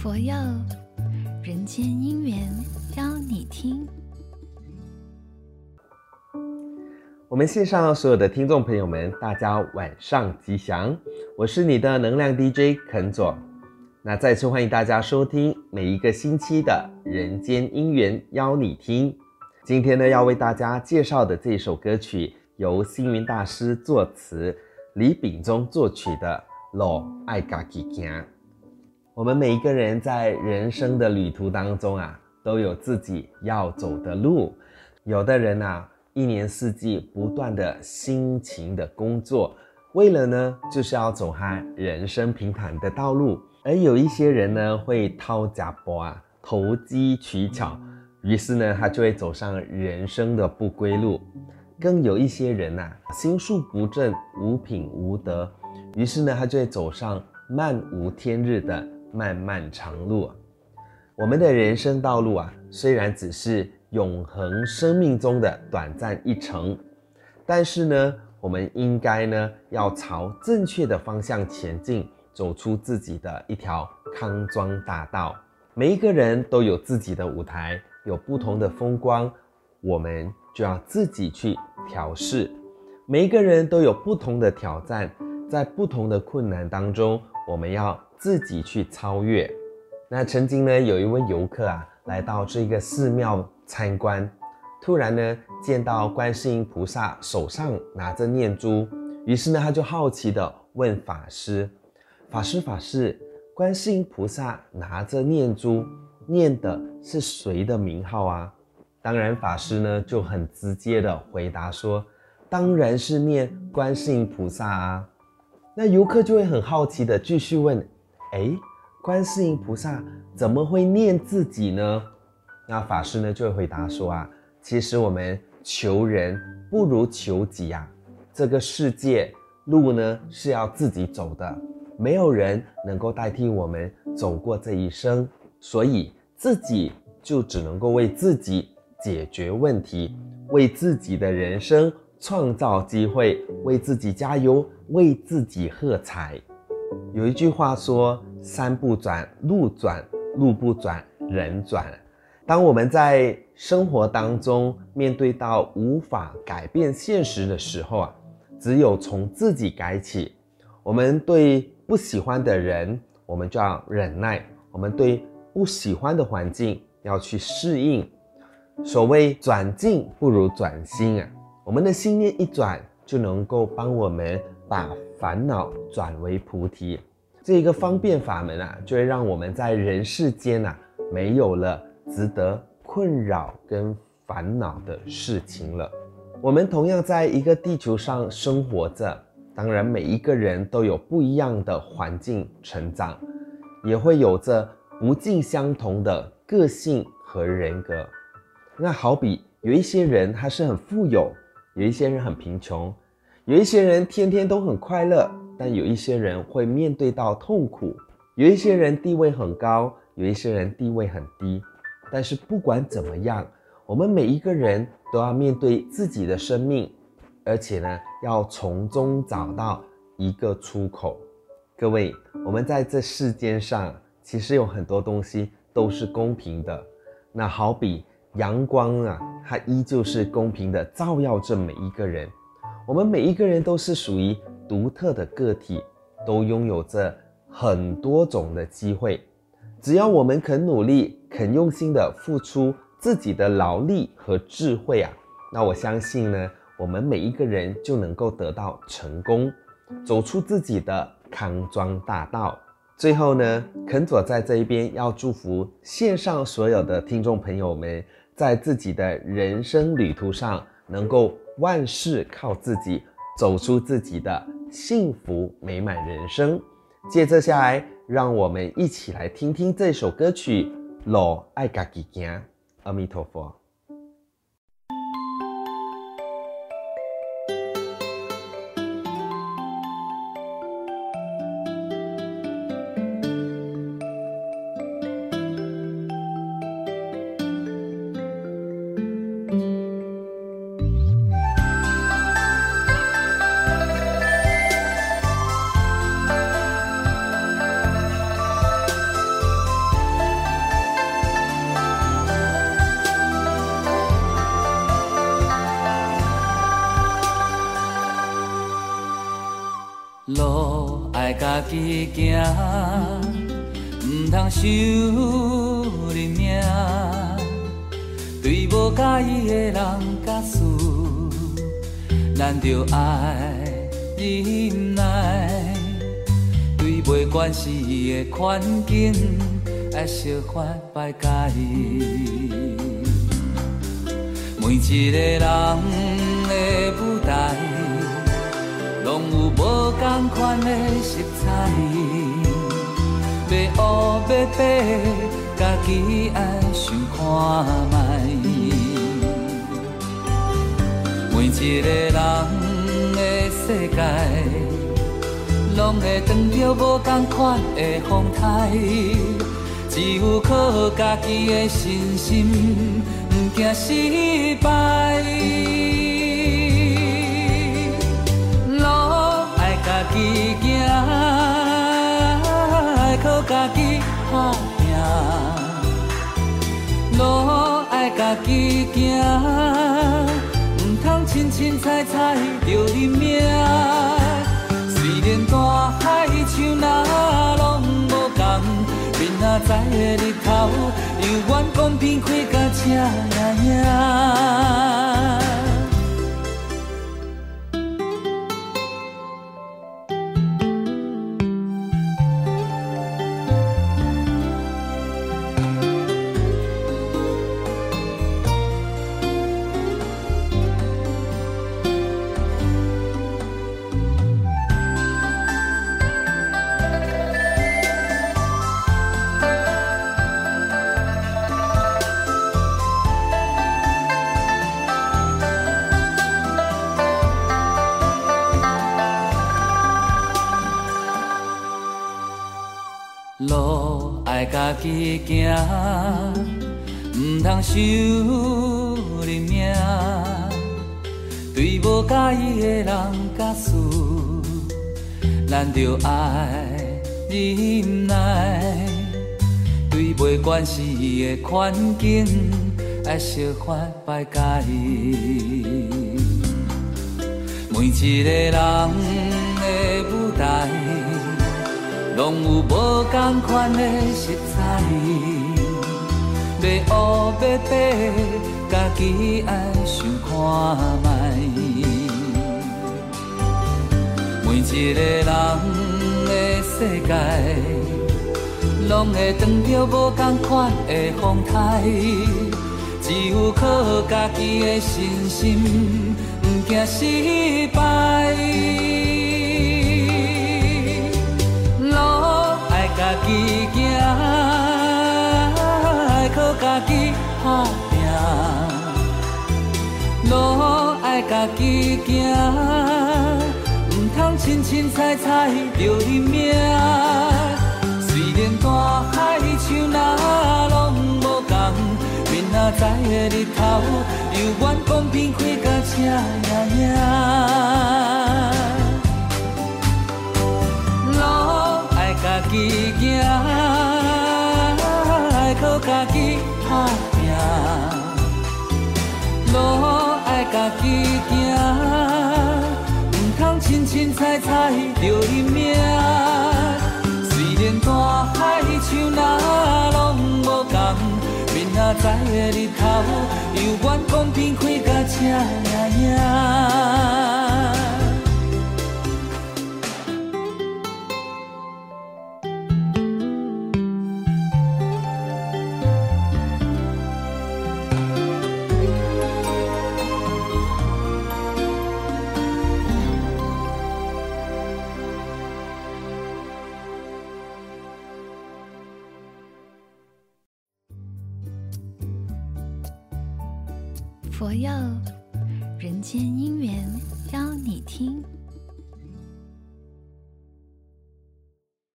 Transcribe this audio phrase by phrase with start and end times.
[0.00, 0.32] 佛佑，
[1.42, 2.48] 人间姻缘
[2.96, 3.84] 邀你听。
[7.28, 10.96] 我们线上所有的听众朋友们，大家晚上吉祥！
[11.36, 13.36] 我是你的能量 DJ 肯佐。
[14.00, 19.10] 那再次欢迎大家收听每一个星期的《人间姻缘邀你听》。
[19.64, 24.56] 今天呢，要为大家介绍的这首歌曲，由星云大师作词，
[24.94, 26.40] 李秉忠作曲的
[26.78, 28.08] 《老爱家己行》。
[29.18, 34.54] 我们每一个人在人生的旅途当中啊，都有自己要走的路。
[35.02, 39.56] 有的人啊，一年四季不断的辛勤的工作，
[39.94, 43.40] 为了呢，就是要走他人生平坦的道路。
[43.64, 47.76] 而有一些人呢，会掏假包啊，投机取巧，
[48.22, 51.20] 于是呢，他就会走上人生的不归路。
[51.80, 55.52] 更有一些人呐、心术不正，无品无德，
[55.96, 58.88] 于是呢，他就会走上漫无天日的。
[59.12, 60.30] 漫漫长路，
[61.16, 66.78] 我们的人生道路啊，虽然只是永恒生命中的短暂一程，
[67.46, 75.34] 但是呢，我们应该呢，要朝正确的方向前进，走出自己的一条康庄大道。
[75.74, 79.32] 每一个人都有自己的舞台，有不同的风光，
[79.80, 81.56] 我们就要自己去
[81.88, 82.50] 调试。
[83.06, 85.10] 每一个人都有不同的挑战，
[85.48, 87.98] 在不同的困难当中，我们要。
[88.20, 89.48] 自己去超越。
[90.10, 94.28] 那曾经呢，有一位游客啊，来到这个寺庙参观，
[94.82, 98.88] 突然呢，见到观世音菩萨手上拿着念珠，
[99.24, 101.70] 于是呢，他就好奇地问法师
[102.28, 103.16] ：“法师，法师，
[103.54, 105.86] 观世音菩萨拿着念珠，
[106.26, 108.52] 念的是谁的名号啊？”
[109.00, 112.04] 当然，法师呢就很直接地回答说
[112.50, 115.08] ：“当然是念观世音菩萨啊。”
[115.80, 117.78] 那游客就会很好奇的继续问。
[118.32, 118.50] 哎，
[119.00, 120.02] 观世音菩萨
[120.34, 122.02] 怎么会念自己呢？
[122.68, 124.28] 那法师呢就会回答说啊，
[124.60, 126.36] 其实我们求人
[126.68, 127.88] 不如求己呀。
[128.34, 129.32] 这个世界
[129.66, 131.56] 路呢是要自己走的，
[131.96, 135.28] 没有人能够代替我们走过这一生，
[135.60, 136.90] 所以自己
[137.22, 138.70] 就只能够为自己
[139.00, 140.16] 解决问题，
[140.48, 146.40] 为自己的人生创造机会，为自己加油，为自己喝彩。
[147.12, 150.04] 有一句话说：“山不转路转，
[150.36, 151.86] 路不转人转。”
[152.46, 158.14] 当我们在生活当中面对到无法改变现实的时候啊，
[158.58, 160.32] 只有从自己改起。
[160.82, 164.40] 我们对不喜欢的人，我们就要忍耐；
[164.72, 165.22] 我们对
[165.52, 168.08] 不喜欢的环境要去适应。
[168.84, 171.28] 所谓转境不如转心啊，
[171.64, 174.88] 我们的心念一转，就能够帮我们把。
[175.20, 177.00] 烦恼转为菩提，
[177.42, 180.78] 这一个方便法门啊，就会让我们在人世间啊，
[181.12, 183.92] 没有了值得困扰跟
[184.28, 185.90] 烦恼的事情了。
[186.40, 189.20] 我们同样在一个地球上生活着，
[189.56, 193.18] 当然每一个人都有不一样的环境成长，
[193.82, 194.70] 也会有着
[195.00, 198.08] 不尽相同的个性和人格。
[198.76, 201.32] 那好比有一些人他是很富有，
[201.74, 202.94] 有一些人很贫穷。
[203.48, 205.26] 有一些人天天都很快乐，
[205.58, 207.96] 但有一些人会面对到痛苦。
[208.34, 211.62] 有一些人地位很高，有一些人地位很低。
[212.12, 213.46] 但是不管怎么样，
[213.86, 216.92] 我们每一个人都要面对自己的生命，
[217.42, 219.82] 而且呢，要从中找到
[220.18, 221.18] 一个出口。
[221.78, 222.14] 各位，
[222.44, 226.84] 我们在这世间上，其实有很多东西都是公平的。
[227.32, 228.04] 那好比
[228.34, 232.28] 阳光啊，它依旧是公平的照耀着每一个人。
[232.88, 234.34] 我们每一个人都是属于
[234.66, 235.78] 独特的个体，
[236.26, 237.14] 都拥有着
[237.50, 239.22] 很多种的机会。
[239.78, 245.12] 只要我们肯努力、肯用心的付出自己的劳力和智慧啊，
[245.52, 249.52] 那我相信呢，我们每一个人就能够得到成功，
[250.02, 252.58] 走出自己的康庄大道。
[252.96, 258.02] 最后呢，肯佐在这一边要祝福线上所有的听众朋友们，
[258.34, 261.36] 在自己的人生旅途上能够。
[261.58, 263.02] 万事靠自己，
[263.36, 266.60] 走出自己的幸福美满人生。
[267.10, 270.64] 接着下来，让我们一起来听听这首歌曲
[271.10, 272.30] 《路爱家己行》。
[272.84, 273.54] 阿弥陀佛。
[310.28, 312.38] 路爱家己行，
[314.02, 314.62] 毋通想
[316.14, 316.60] 认命。
[318.42, 319.74] 对无介意的人
[320.26, 320.58] 甲事，
[322.36, 323.80] 咱就爱
[324.18, 325.48] 忍耐。
[326.76, 329.14] 对袂关系的环境，
[329.94, 331.26] 爱小可摆介
[331.56, 332.04] 意。
[334.60, 336.97] 每一个人的。
[339.88, 340.70] 无同款的
[341.02, 341.46] 色彩，
[343.48, 343.80] 要黑要
[344.28, 344.60] 白，
[345.56, 347.16] 家己爱想看
[347.88, 348.74] 觅。
[351.32, 352.12] 每一个人
[353.14, 353.18] 的
[353.48, 353.98] 世界，
[355.74, 358.70] 拢会遇到无同款的风台，
[359.88, 365.77] 只有靠家己的信心，毋惊失败。
[378.28, 379.00] 家己行，
[380.76, 382.36] 唔通凊凊彩彩
[382.66, 383.40] 就认命。
[384.90, 385.56] 虽然大
[385.98, 386.84] 海像哪
[387.56, 388.44] 拢无同，
[389.18, 390.68] 明仔载的日头，
[391.22, 392.98] 犹原公平开甲赤影
[435.26, 436.34] 己行，
[437.14, 437.76] 毋通想
[439.26, 439.52] 认命。
[441.54, 442.86] 对无介意的人
[443.36, 443.72] 甲事，
[445.48, 446.08] 咱就爱
[447.28, 448.86] 忍耐。
[449.90, 452.24] 对袂关系的环境，
[453.04, 453.76] 爱小可
[454.06, 455.16] 摆介意。
[457.70, 458.58] 每一个人的
[460.10, 461.07] 舞台。
[462.18, 463.78] 拢有无同款的
[464.12, 464.82] 色彩，
[466.60, 467.70] 要黑要白，
[468.68, 470.28] 家己爱想看
[471.04, 471.86] 觅。
[474.44, 475.24] 每一个人
[476.26, 476.30] 的
[476.60, 477.14] 世界，
[478.88, 481.54] 拢会遇到无同款的风台，
[483.00, 488.34] 只有靠家己的信心，毋惊失败。
[493.28, 493.84] 己行，
[496.08, 497.12] 爱靠家己
[497.44, 497.46] 打
[497.90, 497.94] 拼，
[500.30, 500.32] 路
[501.02, 501.60] 爱家己
[502.06, 502.08] 行，
[503.90, 505.26] 毋通凊凊彩彩
[505.78, 506.54] 就认命。
[508.00, 508.66] 虽然大
[509.12, 509.16] 海
[509.58, 509.96] 像哪
[510.70, 510.72] 拢
[511.20, 511.52] 无同，
[512.32, 513.60] 明仔载的日头，
[514.32, 516.06] 犹原公平开甲赤影
[516.80, 517.77] 影。
[533.98, 534.70] 凊凊彩彩
[535.02, 535.74] 就认命。
[537.28, 537.32] 虽
[537.64, 539.96] 然大海像那拢
[540.40, 540.78] 无同，
[541.52, 542.86] 明仔载的日头，
[543.56, 545.32] 犹原公平开甲赤影
[546.00, 546.27] 影。
[574.38, 574.70] 佛佑
[575.80, 576.88] 人间姻缘
[577.32, 578.22] 邀你听。